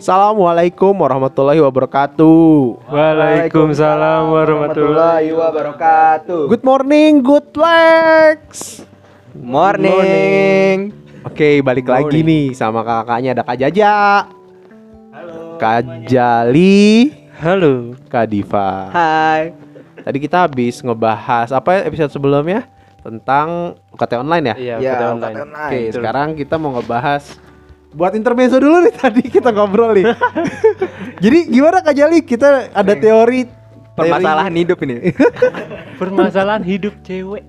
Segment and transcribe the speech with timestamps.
[0.00, 2.88] Assalamualaikum warahmatullahi wabarakatuh.
[2.88, 6.48] Waalaikumsalam warahmatullahi wabarakatuh.
[6.48, 8.80] Good morning, good legs.
[9.36, 10.96] Morning.
[11.20, 14.24] Oke, balik lagi nih sama kakaknya ada Kak Jaja.
[15.12, 15.60] Halo.
[15.60, 17.92] Kak Jali, Halo.
[18.08, 18.88] Kak Diva.
[18.96, 19.52] Hai.
[20.00, 22.64] Tadi kita habis ngebahas apa ya episode sebelumnya
[23.04, 24.54] tentang UKT online ya?
[24.56, 25.36] Iya, Ya, UKT UKT online.
[25.44, 25.68] online.
[25.68, 25.92] Oke, betul.
[26.00, 27.36] sekarang kita mau ngebahas
[27.90, 30.06] buat intermezzo dulu nih tadi kita ngobrol nih.
[31.24, 32.18] Jadi gimana Kak Jali?
[32.24, 35.12] Kita ada teori Permasalahan hidup ini.
[36.00, 37.44] Permasalahan hidup cewek.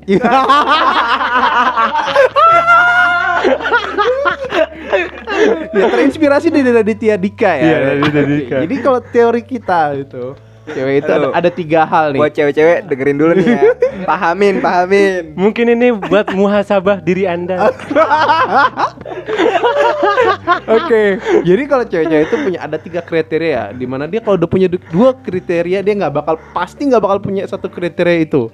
[5.71, 7.63] ya terinspirasi dari Raditya Dika ya.
[7.63, 8.57] Iya, Raditya Dika.
[8.67, 10.35] Jadi kalau teori kita itu
[10.73, 11.33] cewek itu ada, Aduh.
[11.35, 12.19] ada tiga hal nih.
[12.19, 13.61] Buat cewek-cewek dengerin dulu nih ya.
[14.09, 15.37] Pahamin, pahamin.
[15.37, 17.69] Mungkin ini buat muhasabah diri Anda.
[20.65, 24.67] Oke, jadi kalau cewek-cewek itu punya ada tiga kriteria, di mana dia kalau udah punya
[24.71, 28.49] du- dua kriteria dia nggak bakal pasti nggak bakal punya satu kriteria itu.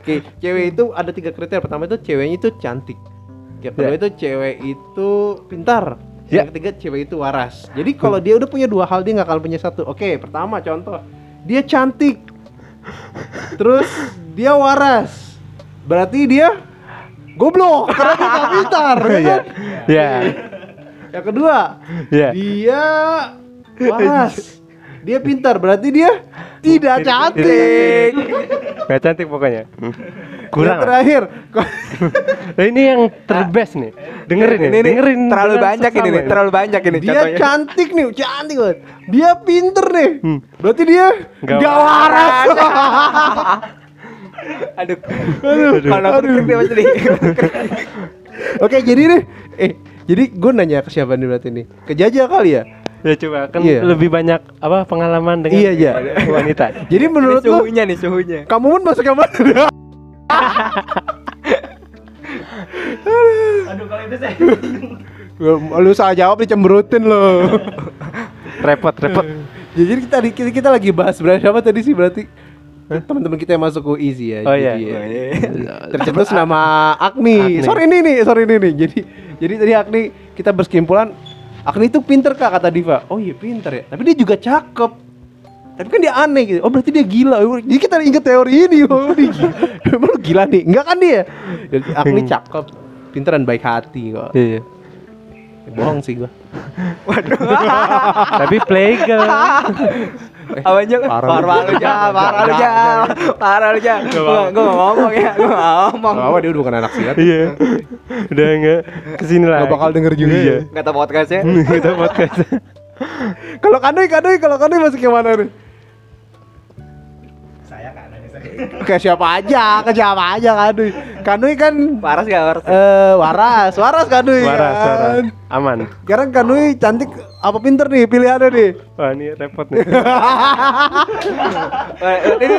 [0.00, 1.60] Oke, cewek itu ada tiga kriteria.
[1.60, 2.96] Pertama itu ceweknya itu cantik.
[3.60, 5.08] Yang kedua itu cewek itu
[5.48, 6.00] pintar.
[6.30, 6.46] Ya.
[6.46, 7.66] Yang ketiga cewek itu waras.
[7.74, 9.82] Jadi kalau dia udah punya dua hal dia nggak akan punya satu.
[9.84, 11.02] Oke, pertama contoh
[11.44, 12.20] dia cantik,
[13.56, 13.88] terus
[14.34, 15.36] dia waras.
[15.84, 16.60] Berarti dia
[17.34, 18.96] goblok karena dia pintar.
[19.10, 19.42] ya kan?
[19.88, 20.10] Ya.
[21.10, 21.56] Yang kedua,
[22.14, 22.28] Ya.
[22.30, 22.82] dia
[23.80, 24.60] waras.
[25.00, 26.20] Dia pintar, berarti dia
[26.60, 28.12] tidak cantik.
[28.84, 29.64] Gak cantik pokoknya.
[30.50, 30.66] Yang Kurang.
[30.68, 30.82] lah.
[30.82, 31.22] terakhir,
[32.68, 33.92] ini yang terbest nih.
[34.26, 35.20] Dengerin ini, nih, ini dengerin.
[35.26, 37.38] terlalu banyak ini nih, terlalu banyak ini dia contohnya.
[37.38, 38.78] cantik nih, cantik banget.
[39.06, 40.10] Dia pinter nih.
[40.20, 40.38] Hmm.
[40.56, 41.06] Berarti dia
[41.40, 42.46] nggak waras.
[44.76, 44.98] Aduh.
[45.80, 46.86] Kalau aku denger pasti nih.
[48.58, 49.20] Oke, jadi nih,
[49.56, 49.72] eh,
[50.04, 51.64] jadi gue nanya ke siapa nih berarti nih?
[51.84, 52.62] Ke Jaja kali ya?
[53.00, 53.80] Ya coba kan Iya.
[53.82, 55.92] lebih banyak apa pengalaman dengan Iya, iya.
[56.20, 56.84] wanita.
[56.86, 58.40] Jadi Ini menurut lo, suhunya nih, suhunya.
[58.44, 59.68] kamu pun masuk yang mana?
[63.70, 64.34] Aduh, kalau itu saya.
[65.80, 67.48] Lu salah jawab dicemberutin lo.
[68.60, 69.24] Repot, repot.
[69.72, 72.26] Ya, jadi kita, kita kita lagi bahas berarti apa tadi sih berarti
[72.90, 74.42] teman-teman kita yang masuk UI sih ya.
[74.44, 74.74] Oh, iya.
[74.76, 74.98] Jadi, ya.
[74.98, 75.74] Oh, iya.
[75.94, 77.62] Tercetus nama Agni.
[77.62, 77.64] Agni.
[77.64, 78.72] Sore ini nih, sore ini nih.
[78.74, 78.98] Jadi
[79.40, 80.02] jadi tadi Agni
[80.36, 81.14] kita berkesimpulan
[81.64, 83.06] Agni itu pinter kak kata Diva.
[83.08, 83.84] Oh iya pinter ya.
[83.88, 85.09] Tapi dia juga cakep.
[85.76, 86.60] Tapi kan dia aneh gitu.
[86.64, 87.40] Oh berarti dia gila.
[87.60, 88.78] Jadi kita inget teori ini.
[88.90, 89.52] Oh dia gila.
[89.90, 90.62] Emang lu gila nih?
[90.66, 91.20] Enggak kan dia?
[91.70, 92.64] Jadi Agni cakep,
[93.10, 94.30] pinter dan baik hati kok.
[94.36, 94.60] Iya.
[95.70, 96.30] Bohong sih gua.
[98.42, 99.22] Tapi playgirl.
[100.50, 101.06] Parah lu.
[101.06, 102.72] parah lu ja, parah lu ja,
[103.38, 104.02] parah lu ja.
[104.02, 106.14] Gua nggak ngomong ya, gua nggak ngomong.
[106.18, 107.16] Gak apa dia udah bukan anak silat.
[107.22, 107.42] Iya.
[108.34, 108.80] Udah enggak
[109.14, 109.62] ke sini lah.
[109.62, 110.56] Gak bakal denger juga Iya.
[110.66, 110.74] ya.
[110.74, 111.40] Kata podcastnya.
[111.46, 112.36] Kita podcast.
[113.58, 115.48] Kalau Kanui, Kanui, kalau Kanui masuk yang mana nih?
[118.80, 120.88] Ke siapa aja, ke siapa aja Kanui.
[121.20, 122.62] Kanui kan Waras gak waras?
[122.66, 124.42] eh waras, waras Kanui.
[124.44, 124.90] Waras, kan.
[124.90, 125.24] waras.
[125.48, 125.78] Aman.
[126.04, 127.08] Sekarang Kanui cantik
[127.40, 128.68] apa pinter nih pilihannya nih?
[128.96, 129.84] Wah, ini repot nih.
[132.00, 132.56] Eh, Ini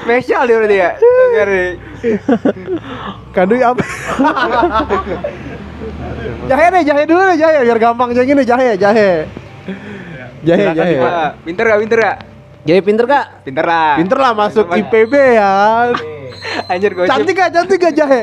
[0.00, 0.90] spesial dia berarti ya.
[1.40, 1.68] Nih.
[3.30, 3.82] Kanui apa?
[6.50, 9.10] jahe nih, jahe dulu nih, jahe biar gampang aja gini, jahe, jahe.
[10.40, 10.96] Jahe, Silakan, jahe.
[10.98, 12.16] Wah, Pinter gak pinter gak?
[12.60, 13.24] Jahe pinter kak?
[13.40, 13.92] Pinter lah.
[13.96, 14.88] Pinter lah masuk Pinter.
[14.92, 15.52] IPB ya.
[16.70, 17.08] Anjir gosip.
[17.08, 17.50] Cantik gak?
[17.50, 18.22] Cantik gak jahe?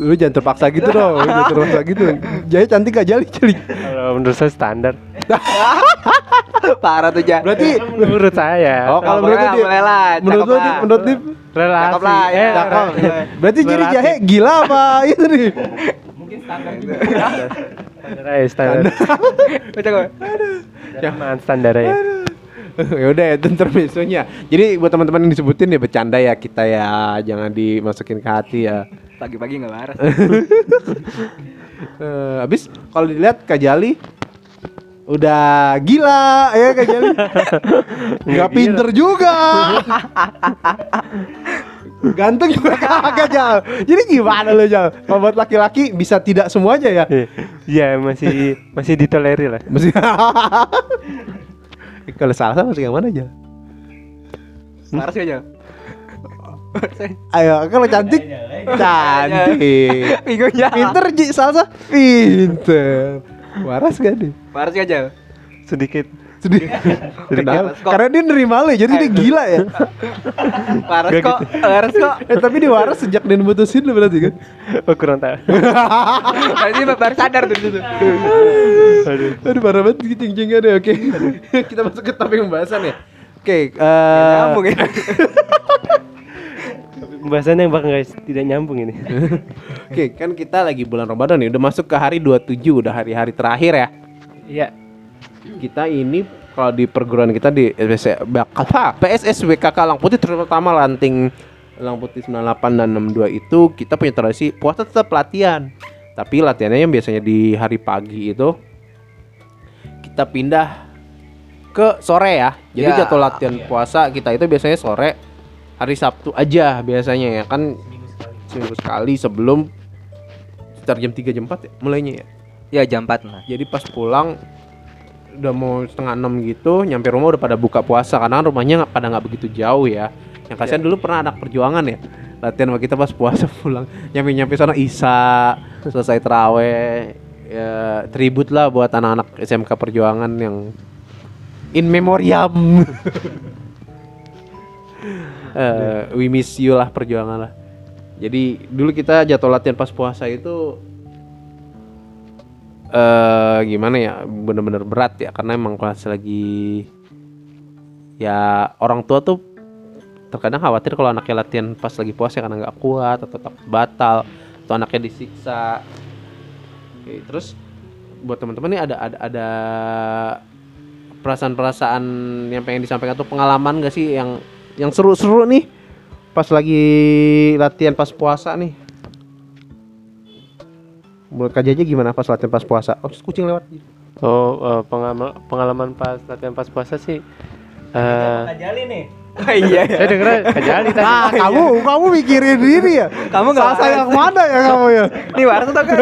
[0.00, 2.04] Lu jangan terpaksa gitu dong, jangan terpaksa gitu.
[2.48, 3.54] Jahe cantik gak jali jali.
[3.54, 4.94] Kalau menurut saya standar.
[6.84, 7.40] Parah tuh ja.
[7.40, 8.90] Berarti Menurut saya.
[8.90, 11.20] oh kalau menurut dia, boleh lah, menurut lu menurut Dip,
[11.50, 11.84] relasi.
[11.86, 12.36] Cakep lah, ya.
[12.38, 12.84] Eh, cakep.
[12.96, 13.14] iya.
[13.38, 15.48] Berarti jadi jahe gila apa itu nih?
[16.30, 18.84] Standar aja, standar.
[19.74, 20.06] Baca gua.
[21.02, 21.94] Jangan standar aja.
[23.02, 24.22] ya udah ya itu intermezzonya.
[24.48, 28.86] Jadi buat teman-teman yang disebutin ya bercanda ya kita ya, jangan dimasukin ke hati ya.
[29.18, 29.96] Pagi-pagi gak waras.
[31.80, 33.96] Eh, habis kalau dilihat Kak Jali
[35.08, 37.08] udah gila ya Kak Jali.
[38.28, 38.56] Nggak gila.
[38.60, 39.34] pinter juga.
[42.00, 43.60] Ganteng juga kagak Jal.
[43.84, 44.88] Jadi gimana lo Jal?
[45.04, 47.04] Kalau buat laki-laki bisa tidak semuanya ya?
[47.68, 49.62] Iya, masih masih ditolerir lah.
[49.68, 49.92] Mesti
[52.20, 53.26] Kalau salah sama masih yang mana aja?
[54.90, 55.38] Waras gak ja?
[56.74, 57.08] Waras ya?
[57.36, 58.22] Ayo, kalau cantik
[58.74, 60.04] cantik.
[60.56, 60.68] Ya.
[60.72, 63.22] Pinter Ji, salsa pinter.
[63.62, 64.32] Waras gak nih?
[64.50, 65.14] Waras gak?
[65.68, 66.08] Sedikit
[66.40, 66.72] Sedih.
[67.28, 67.76] Kenapa?
[67.84, 69.58] Karena dia nerima lo, jadi dia gila ya.
[70.88, 72.14] Waras kok, waras kok.
[72.32, 74.34] Eh tapi dia waras sejak dia mutusin lo berarti kan?
[74.88, 75.36] Oh kurang tahu.
[76.60, 77.80] Berarti baru sadar tuh di situ.
[79.04, 79.32] Aduh.
[79.44, 80.72] Aduh parah banget gitu ceng deh.
[80.80, 80.92] Oke.
[81.68, 82.94] Kita masuk ke topik pembahasan ya.
[83.40, 84.76] Oke, eh Nyambung ya.
[87.20, 88.96] Pembahasannya yang bakal guys tidak nyambung ini.
[89.92, 93.72] Oke, kan kita lagi bulan Ramadan nih, udah masuk ke hari 27, udah hari-hari terakhir
[93.76, 93.88] ya.
[94.48, 94.66] Iya.
[95.40, 96.20] Kita ini
[96.52, 98.20] kalau di perguruan kita di SPC
[98.52, 101.32] apa PSS WKK Lang Putih terutama lanting
[101.80, 105.72] Lang Putih 98 dan 62 itu kita punya tradisi puasa tetap latihan.
[106.12, 108.52] Tapi latihannya yang biasanya di hari pagi itu
[110.04, 110.68] kita pindah
[111.72, 112.52] ke sore ya.
[112.76, 112.96] Jadi Ya.
[113.00, 115.16] jadwal latihan puasa kita itu biasanya sore
[115.80, 117.78] hari Sabtu aja biasanya ya kan
[118.52, 119.72] seminggu sekali sebelum
[120.76, 122.26] sekitar jam 3 jam 4 ya mulainya ya.
[122.70, 123.40] Ya jam 4 lah.
[123.48, 124.36] Jadi pas pulang
[125.40, 129.06] udah mau setengah enam gitu, nyampe rumah udah pada buka puasa karena rumahnya nggak pada
[129.08, 130.12] nggak begitu jauh ya.
[130.52, 131.98] Yang kasihan dulu pernah anak perjuangan ya,
[132.44, 135.56] latihan sama kita pas puasa pulang, nyampe nyampe sana Isa,
[135.88, 137.16] selesai teraweh,
[137.48, 140.70] ya tribut lah buat anak-anak SMK perjuangan yang
[141.72, 142.52] in memoriam.
[145.50, 147.52] Eh, we miss you lah perjuangan lah.
[148.20, 150.76] Jadi dulu kita jadwal latihan pas puasa itu
[152.90, 156.84] eh gimana ya bener-bener berat ya karena emang kelas lagi
[158.18, 159.38] ya orang tua tuh
[160.30, 164.26] terkadang khawatir kalau anaknya latihan pas lagi puasa karena nggak kuat atau takut batal
[164.66, 165.82] atau anaknya disiksa.
[167.02, 167.58] Oke, terus
[168.22, 169.48] buat teman-teman nih ada ada ada
[171.24, 172.02] perasaan-perasaan
[172.52, 174.40] yang pengen disampaikan tuh pengalaman gak sih yang
[174.76, 175.68] yang seru-seru nih
[176.32, 176.84] pas lagi
[177.58, 178.72] latihan pas puasa nih
[181.48, 183.00] Jaja gimana pas latihan pas puasa?
[183.00, 183.64] Oh, kucing lewat.
[184.20, 187.24] Oh eh, pengalaman pengalaman pas latihan pas puasa sih.
[187.96, 189.04] eh Jali nih.
[189.38, 189.86] Oh iya.
[189.86, 191.06] saya dengar kejali tadi.
[191.06, 193.06] Ah, kamu kamu mikirin diri ya?
[193.30, 195.04] Kamu nggak Sasa yang mana ya kamu ya?
[195.38, 195.96] Nih waras tuh kan.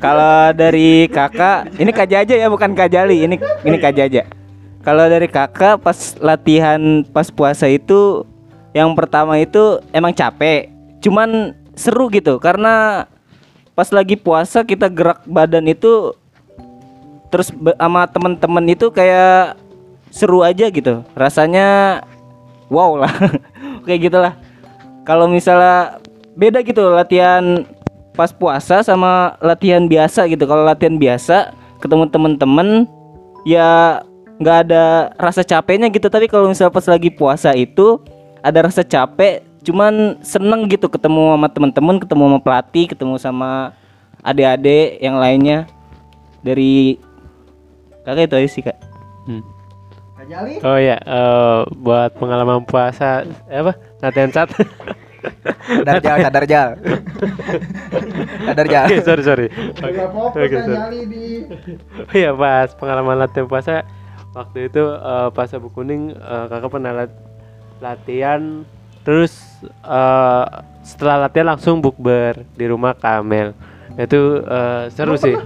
[0.00, 4.24] Kalau dari kakak, ini Kak Jaja ya bukan Kak Jali, ini ini Kak Jaja.
[4.82, 8.22] Kalau dari kakak pas latihan pas puasa itu
[8.76, 10.68] yang pertama itu emang capek,
[11.00, 13.08] cuman seru gitu karena
[13.72, 16.12] pas lagi puasa kita gerak badan itu
[17.32, 17.48] terus
[17.80, 19.56] sama temen-temen itu kayak
[20.12, 22.00] seru aja gitu, rasanya
[22.68, 23.12] wow lah,
[23.88, 24.36] kayak gitulah.
[25.08, 25.96] Kalau misalnya
[26.36, 27.64] beda gitu latihan
[28.12, 30.44] pas puasa sama latihan biasa gitu.
[30.44, 32.68] Kalau latihan biasa ketemu temen-temen
[33.46, 34.02] ya
[34.36, 36.10] nggak ada rasa capeknya gitu.
[36.10, 38.02] Tapi kalau misalnya pas lagi puasa itu
[38.46, 43.50] ada rasa capek, cuman seneng gitu ketemu sama temen-temen, ketemu sama pelatih, ketemu sama
[44.22, 45.66] adik-adik yang lainnya
[46.46, 46.94] dari
[48.06, 48.78] kakak itu aja sih kak.
[49.26, 49.42] Hmm.
[50.62, 53.74] Oh ya, eh, buat pengalaman puasa eh, apa?
[54.02, 54.48] Latihan sat.
[55.66, 56.68] Sadar jal, sadar jal.
[58.46, 58.86] sadar jal.
[58.86, 59.46] Oke, sorry sorry.
[60.34, 60.78] Oke, sorry.
[61.98, 63.82] Oh iya pas pengalaman latihan puasa
[64.34, 67.25] waktu itu eh, pas Abu Kuning eh, kakak pernah lat-
[67.78, 68.64] latihan
[69.02, 69.32] terus
[69.62, 70.44] eh,
[70.80, 73.52] setelah latihan langsung bukber di rumah Kamel
[73.94, 75.36] itu eh, seru sih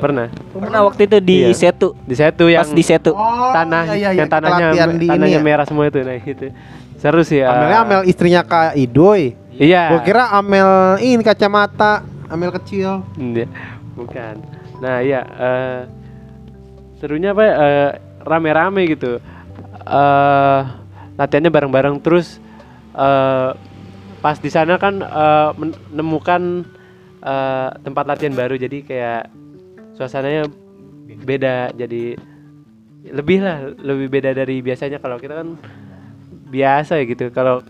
[0.00, 1.52] pernah Pernah waktu itu di Iya.
[1.52, 3.12] Setu, di situ yang pas di Setu.
[3.52, 5.44] tanah iya, iya, yang tanahnya latihan di ini tanahnya ya.
[5.44, 6.48] merah semua itu nah itu
[6.96, 7.44] seru sih eh.
[7.44, 9.36] Amelnya Amel istrinya Kak Idoy.
[9.52, 13.04] iya Gua kira Amel ini kacamata, Amel kecil.
[13.14, 13.44] Iya,
[13.92, 14.40] bukan.
[14.80, 15.80] Nah, iya eh
[16.96, 17.42] serunya apa?
[17.42, 19.20] ya, eh, rame-rame gitu.
[19.84, 20.60] Eh
[21.20, 21.96] latihannya bareng-bareng.
[22.00, 22.38] Terus
[22.94, 23.50] eh
[24.24, 26.64] pas di sana kan eh, menemukan
[27.22, 28.54] eh, tempat latihan baru.
[28.56, 29.30] Jadi kayak
[29.98, 30.48] suasananya
[31.24, 31.74] beda.
[31.76, 32.16] Jadi
[33.04, 34.98] lebih lah lebih beda dari biasanya.
[34.98, 35.48] Kalau kita kan
[36.48, 37.28] biasa ya gitu.
[37.34, 37.60] Kalau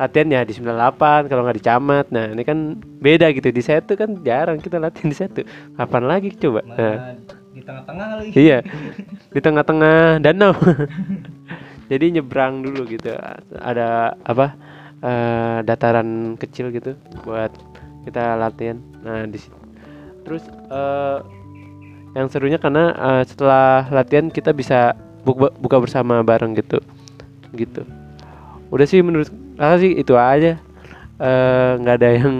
[0.00, 2.06] latihan ya di 98 kalau nggak di camat.
[2.08, 3.52] Nah ini kan beda gitu.
[3.52, 5.40] Di setu kan jarang kita latihan di setu
[5.76, 6.64] kapan lagi coba?
[6.64, 7.16] Nah,
[7.50, 8.30] di tengah-tengah lagi.
[8.38, 8.58] iya
[9.34, 10.54] di tengah-tengah danau
[11.90, 13.10] jadi nyebrang dulu gitu
[13.58, 14.54] ada apa
[15.02, 16.94] eh, dataran kecil gitu
[17.26, 17.50] buat
[18.06, 19.36] kita latihan nah di
[20.22, 21.18] terus eh,
[22.14, 24.94] yang serunya karena eh, setelah latihan kita bisa
[25.26, 26.78] buka, buka bersama bareng gitu
[27.58, 27.82] gitu
[28.70, 29.26] udah sih menurut
[29.58, 30.56] kakak sih itu aja
[31.20, 32.36] Eh, nggak ada yang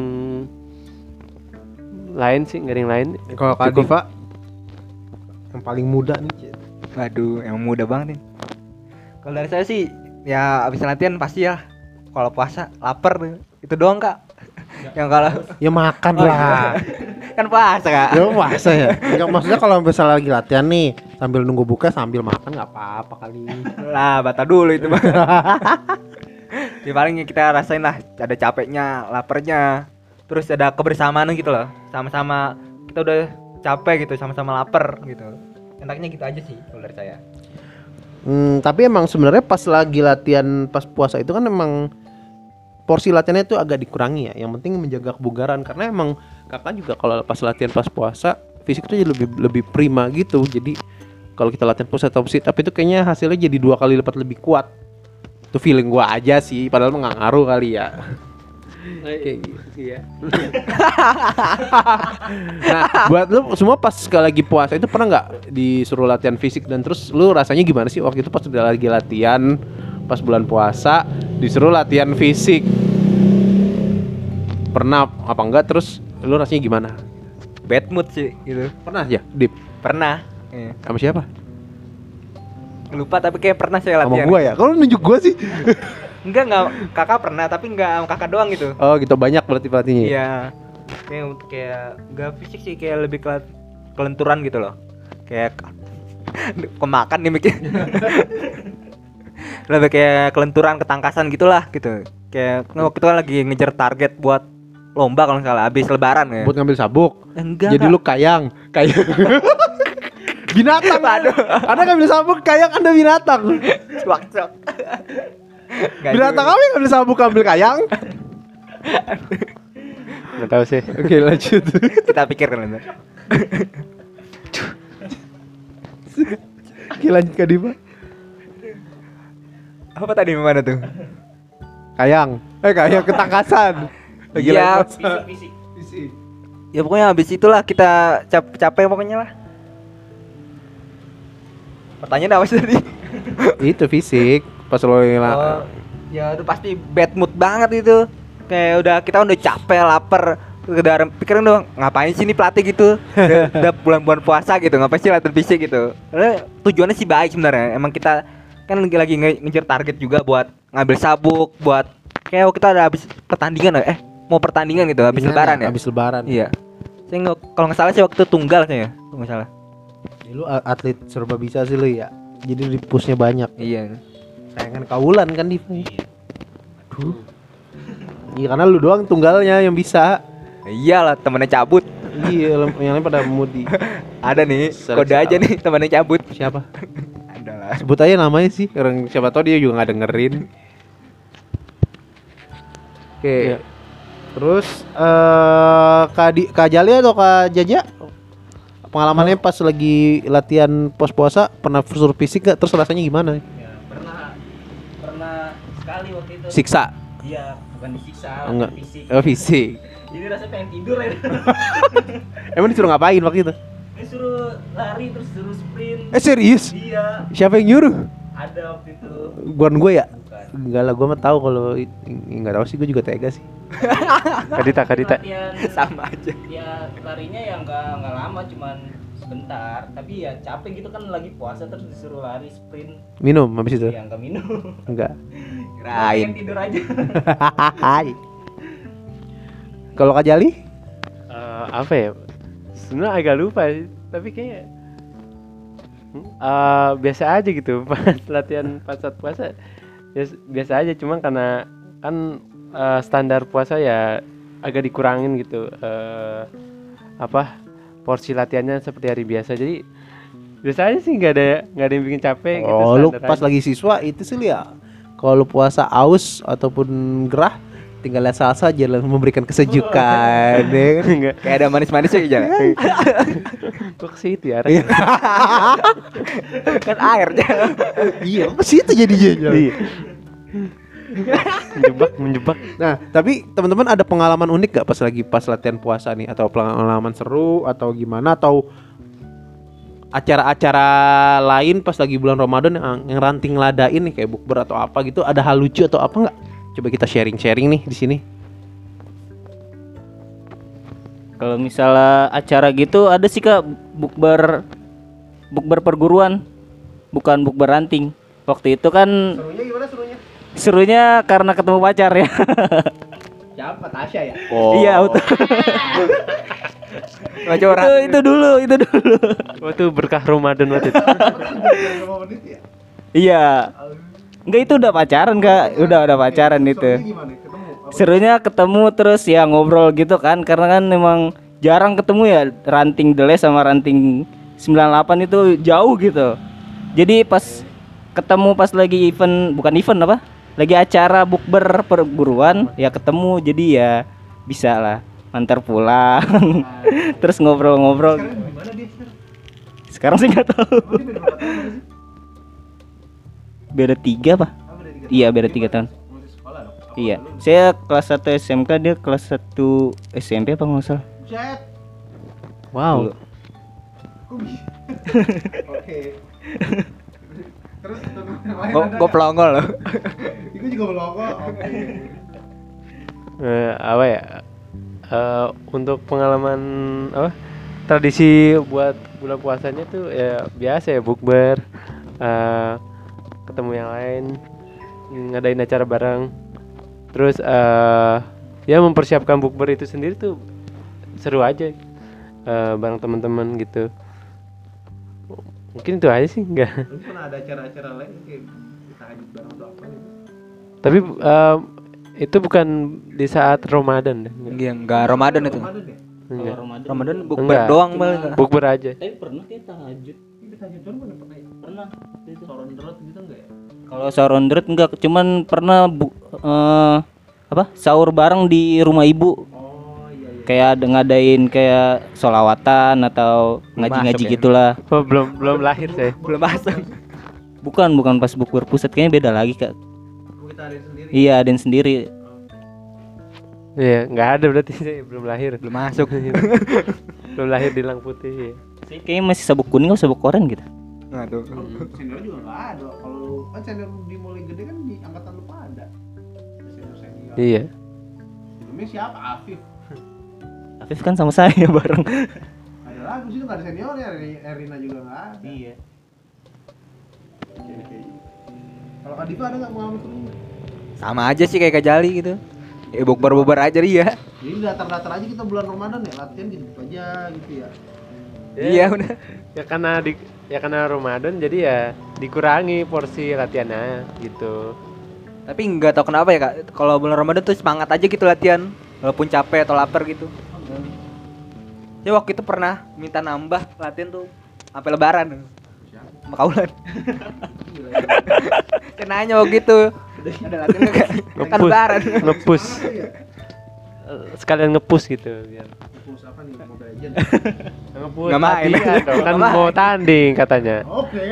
[2.16, 3.76] lain sih nggak ada yang lain Kalau Kak.
[3.76, 4.00] Diva
[5.52, 6.32] yang paling muda nih.
[6.40, 6.56] Cid.
[6.96, 8.20] Waduh, emang muda banget nih.
[9.20, 9.88] Kalau dari saya sih
[10.24, 11.60] ya abis latihan pasti ya
[12.12, 13.20] kalau puasa lapar.
[13.60, 14.16] Itu doang kak.
[14.96, 16.78] yang kalau Ya makan lah.
[17.36, 18.88] kan puasa kak Ya masa ya?
[18.96, 23.44] Enggak maksudnya kalau misalnya lagi latihan nih sambil nunggu buka sambil makan nggak apa-apa kali.
[23.92, 25.02] lah batal dulu itu mah
[26.86, 29.86] ya paling kita rasain lah ada capeknya laparnya
[30.26, 32.56] terus ada kebersamaan gitu loh sama-sama
[32.88, 33.20] kita udah
[33.60, 35.36] capek gitu sama-sama lapar gitu
[35.84, 37.16] enaknya gitu aja sih kalau dari saya
[38.20, 41.88] Hmm, tapi emang sebenarnya pas lagi latihan pas puasa itu kan emang
[42.84, 44.34] porsi latihannya itu agak dikurangi ya.
[44.44, 46.18] Yang penting menjaga kebugaran karena emang
[46.52, 48.36] kakak juga kalau pas latihan pas puasa
[48.68, 50.44] fisik tuh jadi lebih lebih prima gitu.
[50.44, 50.76] Jadi
[51.32, 54.36] kalau kita latihan puasa atau sit up itu kayaknya hasilnya jadi dua kali lipat lebih
[54.44, 54.68] kuat.
[55.48, 57.88] Itu feeling gua aja sih, padahal nggak ngaruh kali ya.
[59.04, 59.60] Kayak gitu.
[59.76, 59.98] Iya.
[62.60, 66.84] Nah, buat lu semua pas sekali lagi puasa itu pernah nggak disuruh latihan fisik dan
[66.86, 69.58] terus lu rasanya gimana sih waktu itu pas udah lagi latihan
[70.06, 71.02] pas bulan puasa
[71.42, 72.62] disuruh latihan fisik?
[74.70, 76.90] Pernah apa enggak terus lu rasanya gimana?
[77.70, 79.54] bad mood sih gitu Pernah ya, Dip?
[79.78, 80.74] pernah Iya.
[80.82, 81.22] Sama siapa?
[82.90, 84.52] lupa tapi kayak pernah saya Sama latihan gua ya.
[84.58, 85.38] Kalau nunjuk gua sih.
[86.20, 86.62] enggak enggak
[86.92, 90.02] kakak pernah tapi enggak sama kakak doang gitu Oh, gitu banyak berarti pelatihnya.
[90.02, 90.08] ya?
[90.08, 90.28] Iya.
[91.06, 93.32] Kayak kayak enggak fisik sih kayak lebih ke
[93.94, 94.74] kelenturan gitu loh.
[95.24, 95.56] Kayak
[96.80, 97.54] kemakan nih mikir.
[99.70, 102.02] lebih kayak kelenturan ketangkasan gitulah gitu.
[102.28, 104.42] Kayak waktu itu kan lagi ngejar target buat
[104.90, 106.42] lomba kalau nggak salah habis lebaran ya.
[106.44, 107.12] Buat ngambil sabuk.
[107.32, 107.70] Enggak.
[107.74, 109.02] Jadi lu kayang, kayang.
[110.50, 111.34] binatang aduh.
[111.64, 113.42] Anda ngambil sabuk kayang Anda binatang.
[114.02, 114.38] Waktu.
[116.02, 117.78] Binatang apa yang ngambil sabuk ambil kayang?
[120.40, 120.82] Nggak tahu sih.
[120.82, 121.64] Oke, lanjut.
[122.06, 122.82] Kita pikirkan kan.
[126.96, 127.72] Oke, lanjut ke Dima.
[129.94, 130.80] Apa tadi mana tuh?
[132.00, 132.40] Kayang.
[132.64, 133.92] Eh, kayang ketangkasan.
[134.32, 135.10] Lagi puasa.
[136.70, 139.30] Ya pokoknya habis itulah kita cap capek pokoknya lah.
[142.00, 142.76] Pertanyaan apa sih tadi?
[143.60, 144.59] Itu fisik.
[144.70, 145.60] Pas lo yang Oh,
[146.08, 148.06] ya udah pasti bad mood banget itu.
[148.46, 150.24] Kayak udah kita udah capek, lapar,
[150.66, 155.08] udah pikirin dong ngapain sih ini pelatih gitu udah, udah bulan-bulan puasa gitu ngapain sih
[155.08, 156.30] latihan fisik gitu Karena
[156.62, 158.22] tujuannya sih baik sebenarnya emang kita
[158.66, 161.90] kan lagi lagi nge- ngejar target juga buat ngambil sabuk buat
[162.22, 166.22] kayak kita ada habis pertandingan eh mau pertandingan gitu habis lebaran ya Habis lebaran.
[166.24, 166.46] iya
[167.06, 169.48] saya nggak kalau nggak salah sih waktu tunggal saya kalau nggak salah
[170.22, 172.08] Ya, lu atlet serba bisa sih lu ya.
[172.40, 173.50] Jadi di pushnya banyak.
[173.58, 173.90] iya
[174.56, 175.58] Sayangan kaulan kan di
[176.90, 177.14] Aduh.
[178.38, 180.22] Iya karena lu doang tunggalnya yang bisa.
[180.60, 183.64] iyalah temennya cabut Iya, yang lain pada mudi.
[184.20, 186.66] ada nih Seleksi kode aja nih temennya cabut Siapa?
[187.38, 188.68] ada lah Sebut aja namanya sih.
[188.76, 190.34] Orang siapa tahu dia juga nggak dengerin.
[193.18, 193.36] Oke.
[193.54, 193.58] Iya.
[194.30, 197.82] Terus eh Kak, Di, Kak Jali atau Kak Jaja?
[198.90, 202.58] Pengalamannya pas lagi latihan pos puasa pernah suruh fisik gak?
[202.58, 203.38] Terus rasanya gimana?
[206.10, 206.46] Ya, pernah sekali waktu itu.
[206.50, 206.82] Siksa?
[207.20, 207.44] Iya,
[207.76, 208.70] bukan disiksa, Oh, enggak.
[208.74, 209.04] fisik.
[209.06, 209.68] Oh, fisik.
[210.10, 211.10] Jadi rasanya pengen tidur ya.
[212.56, 213.52] Emang disuruh ngapain waktu itu?
[213.94, 216.00] Disuruh lari terus suruh sprint.
[216.10, 216.64] Eh serius?
[216.72, 217.94] Iya, Siapa yang nyuruh?
[218.32, 219.12] ada waktu itu.
[219.54, 220.08] Bukan gue ya?
[220.08, 220.44] Bukan.
[220.56, 223.44] Enggak lah, gue mah tahu kalau it- nggak tahu sih gue juga tega sih.
[224.56, 225.16] Kadita, Kadita.
[225.16, 228.76] Latihan sama aja ya larinya ya nggak nggak lama cuman
[229.14, 233.86] sebentar tapi ya capek gitu kan lagi puasa terus disuruh lari sprint Minum habis itu?
[233.88, 235.14] ya nggak minum Enggak.
[235.80, 236.80] kirain tidur aja
[237.84, 238.12] Hai.
[239.96, 240.52] Kalau Kak Jali?
[241.28, 242.08] Eh, apa ya?
[242.72, 244.64] Sebenarnya agak lupa sih, tapi kayak
[246.20, 249.52] eh, biasa aja gitu pas latihan pas saat puasa.
[250.16, 251.64] Ya, biasa aja cuma karena
[252.00, 252.40] kan
[252.72, 254.24] eh, standar puasa ya
[254.60, 255.68] agak dikurangin gitu.
[255.68, 256.42] eh,
[257.20, 257.60] apa
[258.04, 259.52] porsi latihannya seperti hari biasa.
[259.56, 259.84] Jadi
[260.64, 262.82] biasa aja sih nggak ada nggak ada yang bikin capek gitu.
[262.84, 263.44] Oh, lu standar pas aja.
[263.48, 264.64] lagi siswa itu sih ya.
[265.20, 266.88] Kalau lu puasa aus ataupun
[267.28, 267.60] gerah,
[268.00, 271.04] tinggal lihat salsa aja lah memberikan kesejukan, ya kan?
[271.44, 272.40] Kayak ada manis-manisnya gitu
[274.00, 274.64] Kok ke situ ya?
[274.64, 274.82] Iya.
[276.80, 277.48] kan airnya
[278.24, 279.52] Iya, ke situ jadinya.
[279.52, 279.74] Iya.
[281.76, 282.56] menjebak, menjebak.
[282.80, 287.12] Nah, tapi teman-teman ada pengalaman unik gak pas lagi pas latihan puasa nih atau pengalaman
[287.12, 288.70] seru atau gimana atau
[290.10, 290.86] acara-acara
[291.38, 295.22] lain pas lagi bulan Ramadan yang, yang ranting ladain nih kayak bukber atau apa gitu
[295.22, 296.36] ada hal lucu atau apa nggak?
[296.74, 298.16] Coba kita sharing-sharing nih di sini.
[301.40, 303.64] kalau misalnya acara gitu ada sih kak
[303.96, 304.60] bukber
[305.48, 306.44] bukber perguruan
[307.16, 308.12] bukan bukber ranting
[308.44, 309.08] waktu itu kan
[309.40, 310.16] Serunya gimana serunya?
[310.52, 312.28] serunya karena ketemu pacar ya
[313.56, 313.88] Siapa?
[313.88, 314.34] Tasya ya?
[314.52, 314.92] Iya,
[317.46, 317.60] auto.
[317.60, 319.16] Cuma itu, itu dulu, itu dulu.
[319.62, 321.02] Waktu berkah Ramadan waktu itu.
[322.44, 322.58] Ya?
[323.14, 323.46] iya.
[324.44, 325.66] Enggak itu udah pacaran, Kak.
[325.78, 326.92] Udah udah pacaran itu.
[327.90, 331.18] Serunya ketemu terus ya ngobrol gitu kan karena kan memang
[331.58, 334.22] jarang ketemu ya ranting Deles sama ranting
[334.56, 336.38] 98 itu jauh gitu.
[336.94, 337.42] Jadi pas
[338.14, 340.16] ketemu pas lagi event bukan event apa?
[340.54, 343.92] Lagi acara bukber perguruan ya ketemu jadi ya
[344.46, 346.22] bisa lah antar pulang
[347.20, 349.14] terus ngobrol-ngobrol Sekarang di mana dia sekarang?
[349.90, 350.76] sekarang sih nggak tahu
[353.60, 355.86] Oh, beda tiga apa beda tiga Iya, beda tiga tahun.
[356.26, 356.62] sekolah
[356.96, 359.54] iya saya kelas 1 SMK dia kelas 1
[360.12, 361.04] SMP apa nggak salah.
[362.70, 363.14] Wow.
[364.30, 364.62] Bisa?
[365.68, 366.14] Oke.
[367.80, 367.98] Terus
[368.70, 369.66] Gue pelongol loh.
[370.50, 371.26] Itu juga melongo.
[371.46, 371.66] Oke.
[373.40, 374.22] Eh, apa ya?
[375.10, 376.60] Eh, untuk pengalaman
[377.10, 377.34] apa?
[377.90, 381.58] Tradisi buat bulan puasanya tuh ya biasa ya bukber,
[382.22, 382.72] eh,
[383.50, 384.24] ketemu yang lain,
[385.34, 386.30] ngadain acara bareng.
[387.10, 388.16] Terus eh
[388.70, 390.38] ya mempersiapkan bukber itu sendiri tuh
[391.18, 391.74] seru aja
[392.46, 393.90] eh, bareng teman-teman gitu.
[395.74, 396.86] Mungkin itu aja sih enggak.
[396.86, 398.42] Pernah ada acara-acara lain kayak
[398.94, 400.08] tahajud bareng atau apa gitu?
[400.78, 401.56] Tapi eh,
[402.20, 402.66] itu bukan
[403.16, 404.32] di saat Ramadan deh.
[404.32, 404.60] Enggak.
[404.60, 405.58] Iya, enggak Ramadan itu.
[405.58, 405.96] Ramadan ya?
[406.30, 406.56] Enggak.
[406.86, 408.36] Ramadan bukber doang malah.
[408.36, 408.92] Bukber aja.
[408.94, 411.46] tapi pernah kita tahajud Ini tahajud pernah ya?
[411.64, 411.86] pernah
[412.44, 413.48] Soron derot gitu enggak ya?
[413.90, 416.96] Kalau sahur on the road enggak, cuman pernah bu, eh,
[417.50, 419.42] apa sahur bareng di rumah ibu.
[419.50, 420.46] Oh iya iya.
[420.46, 424.30] Kayak ada ngadain kayak solawatan atau ngaji-ngaji ya?
[424.30, 424.70] gitulah.
[424.94, 426.14] Oh, belum belum lahir saya.
[426.22, 426.78] Belum masuk.
[427.66, 429.74] Bukan bukan pas bukber pusat kayaknya beda lagi kak.
[429.74, 430.70] Kita.
[431.10, 432.06] Iya ada yang sendiri.
[433.74, 435.54] Iya, nggak ada berarti saya belum lahir.
[435.56, 436.06] Belum masuk.
[437.34, 438.30] belum lahir di Lang Putih.
[438.30, 438.52] ya.
[438.86, 440.64] Saya kayaknya masih sabuk kuning atau sabuk oranye gitu.
[441.10, 441.42] Nah, tuh.
[441.94, 442.86] Senior juga enggak ada.
[442.96, 445.86] Kalau kan senior di mulai gede kan di angkatan lu pada.
[446.68, 447.34] Senior senior.
[447.34, 447.62] Iya.
[448.56, 449.18] Sebelumnya siapa?
[449.18, 449.60] Afif.
[450.80, 452.02] Afif kan sama saya bareng.
[452.84, 454.06] Ada lagu sih nggak ada seniornya.
[454.12, 455.38] Eri- Erina juga nggak ada.
[455.42, 455.74] Iya.
[457.52, 457.98] Oke, oke.
[459.00, 460.00] Kalau Kak Diva ada nggak pengalaman?
[461.00, 462.36] Sama aja sih kayak Kajali gitu.
[462.92, 464.20] Ya bukber-bukber aja dia.
[464.44, 467.68] Jadi datar-datar aja kita bulan Ramadan ya latihan gitu aja gitu ya.
[468.60, 469.10] Iya udah.
[469.56, 470.12] Ya karena di
[470.52, 471.78] ya karena Ramadan jadi ya
[472.20, 474.76] dikurangi porsi latihannya gitu.
[475.48, 476.52] Tapi nggak tahu kenapa ya kak.
[476.76, 478.68] Kalau bulan Ramadan tuh semangat aja gitu latihan.
[479.00, 480.28] Walaupun capek atau lapar gitu.
[482.04, 484.26] Ya waktu itu pernah minta nambah latihan tuh
[484.68, 485.26] sampai lebaran.
[486.26, 486.70] Sama kaulan.
[489.00, 489.78] Cenanya waktu itu.
[490.20, 490.92] Ada latihan?
[490.92, 492.00] Kan Ngepus, lebaran.
[492.20, 492.64] ngepus.
[494.36, 495.66] Sekalian ngepus gitu biar.
[496.02, 497.16] Khusus apa nih Mobile Legends?
[497.94, 498.70] Ngepus Nggak main.
[499.06, 500.76] dong, kan mau tanding katanya.
[500.84, 501.22] Oke.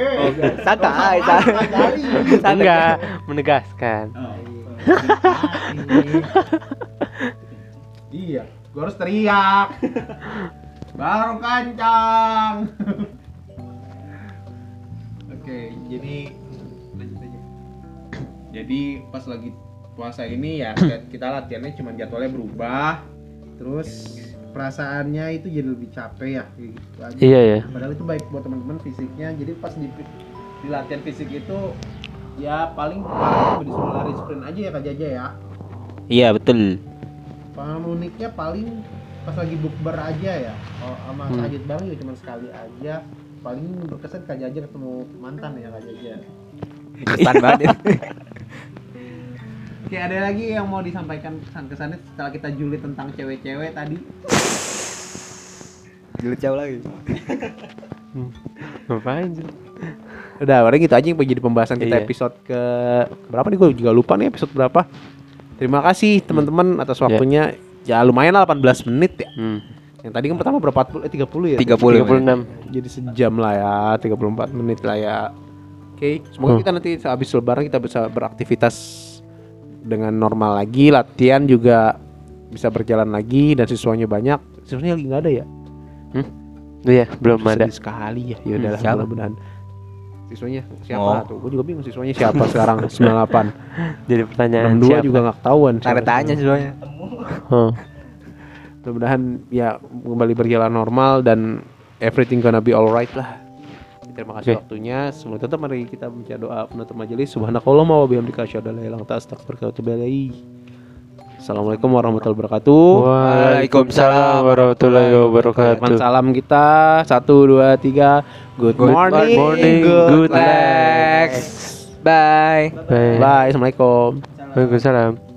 [0.63, 1.99] Santai, santai.
[2.47, 2.95] Enggak,
[3.27, 4.05] menegaskan.
[4.15, 4.39] Oh,
[8.09, 9.69] iya, gua harus teriak.
[10.95, 12.55] Baru kancang.
[15.35, 16.17] Oke, jadi
[16.95, 17.28] lanjut.
[18.59, 19.55] Jadi pas lagi
[19.95, 20.75] puasa ini ya
[21.13, 23.07] kita latihannya cuma jadwalnya berubah.
[23.55, 24.19] Terus
[24.49, 27.19] perasaannya itu jadi lebih capek ya gitu aja.
[27.19, 27.59] Iya ya.
[27.69, 29.35] Padahal itu baik buat teman-teman fisiknya.
[29.35, 29.87] Jadi pas di,
[30.59, 31.59] di latihan fisik itu
[32.39, 35.27] ya paling paling disuruh lari sprint aja ya Kak Jaja ya.
[36.09, 36.79] Iya betul.
[37.53, 38.83] Pengalaman uniknya paling
[39.23, 40.55] pas lagi bukber aja ya.
[40.79, 41.37] Kalau sama Hmm.
[41.37, 42.95] tahajud bareng juga cuma sekali aja.
[43.39, 46.15] Paling berkesan Kak Jaja ketemu mantan ya Kak Jaja.
[47.05, 47.71] Kesan banget.
[49.89, 53.97] Oke, ada lagi yang mau disampaikan kesan-kesannya setelah kita julid tentang cewek-cewek tadi?
[56.21, 56.85] Julid jauh lagi.
[58.85, 59.49] Ngapain sih?
[60.45, 62.05] Udah, paling gitu aja yang jadi pembahasan kita Iya.
[62.05, 62.61] episode ke
[63.33, 64.85] berapa nih gue juga lupa nih episode berapa.
[65.57, 67.57] Terima kasih teman-teman atas waktunya.
[67.89, 69.33] Ya lumayan lah 18 menit ya.
[69.33, 69.65] Hmm.
[70.05, 71.59] Yang tadi kan pertama berapa 40 eh 30 ya?
[71.65, 72.05] 30.
[72.05, 72.45] 36.
[72.77, 75.17] Jadi sejam lah ya, 34 menit lah ya.
[75.97, 76.61] Oke, semoga Hmm.
[76.61, 78.75] kita nanti habis lebaran kita bisa beraktivitas
[79.81, 81.97] dengan normal lagi, latihan juga
[82.49, 84.39] bisa berjalan lagi dan siswanya banyak.
[84.65, 85.45] Siswanya lagi nggak ada ya?
[86.81, 87.67] Iya, belum ada.
[87.69, 88.39] Sekali ya.
[88.43, 88.97] Ya udahlah, siapa?
[89.03, 89.35] mudah-mudahan.
[90.29, 91.21] Siswanya siapa Oh.
[91.27, 91.37] tuh?
[91.41, 94.07] Gue juga bingung siswanya siapa sekarang 98.
[94.07, 95.03] Jadi pertanyaan 62 siapa?
[95.03, 95.75] juga nggak ketahuan.
[95.81, 96.73] Tanda tanya semuanya.
[97.51, 97.71] Oh.
[98.79, 101.61] mudah-mudahan ya kembali berjalan normal dan
[102.01, 103.37] everything gonna be alright lah
[104.19, 104.59] Terima kasih okay.
[104.59, 104.99] waktunya.
[105.15, 107.31] Semoga tetap mari kita baca doa penutup majelis.
[107.31, 110.35] Subhanakallahumma wa bihamdika asyhadu an la ilaha illa anta astaghfiruka wa.
[111.39, 112.83] Assalamualaikum warahmatullahi wabarakatuh.
[113.07, 115.79] Waalaikumsalam warahmatullahi wabarakatuh.
[115.79, 116.67] Teman salam kita
[117.07, 118.27] satu dua tiga.
[118.59, 121.39] Good, good morning, morning, good, good legs.
[122.03, 122.75] Bye.
[122.91, 123.23] Bye.
[123.23, 123.55] Bye.
[123.55, 124.19] Assalamualaikum.
[124.51, 125.28] Waalaikumsalam.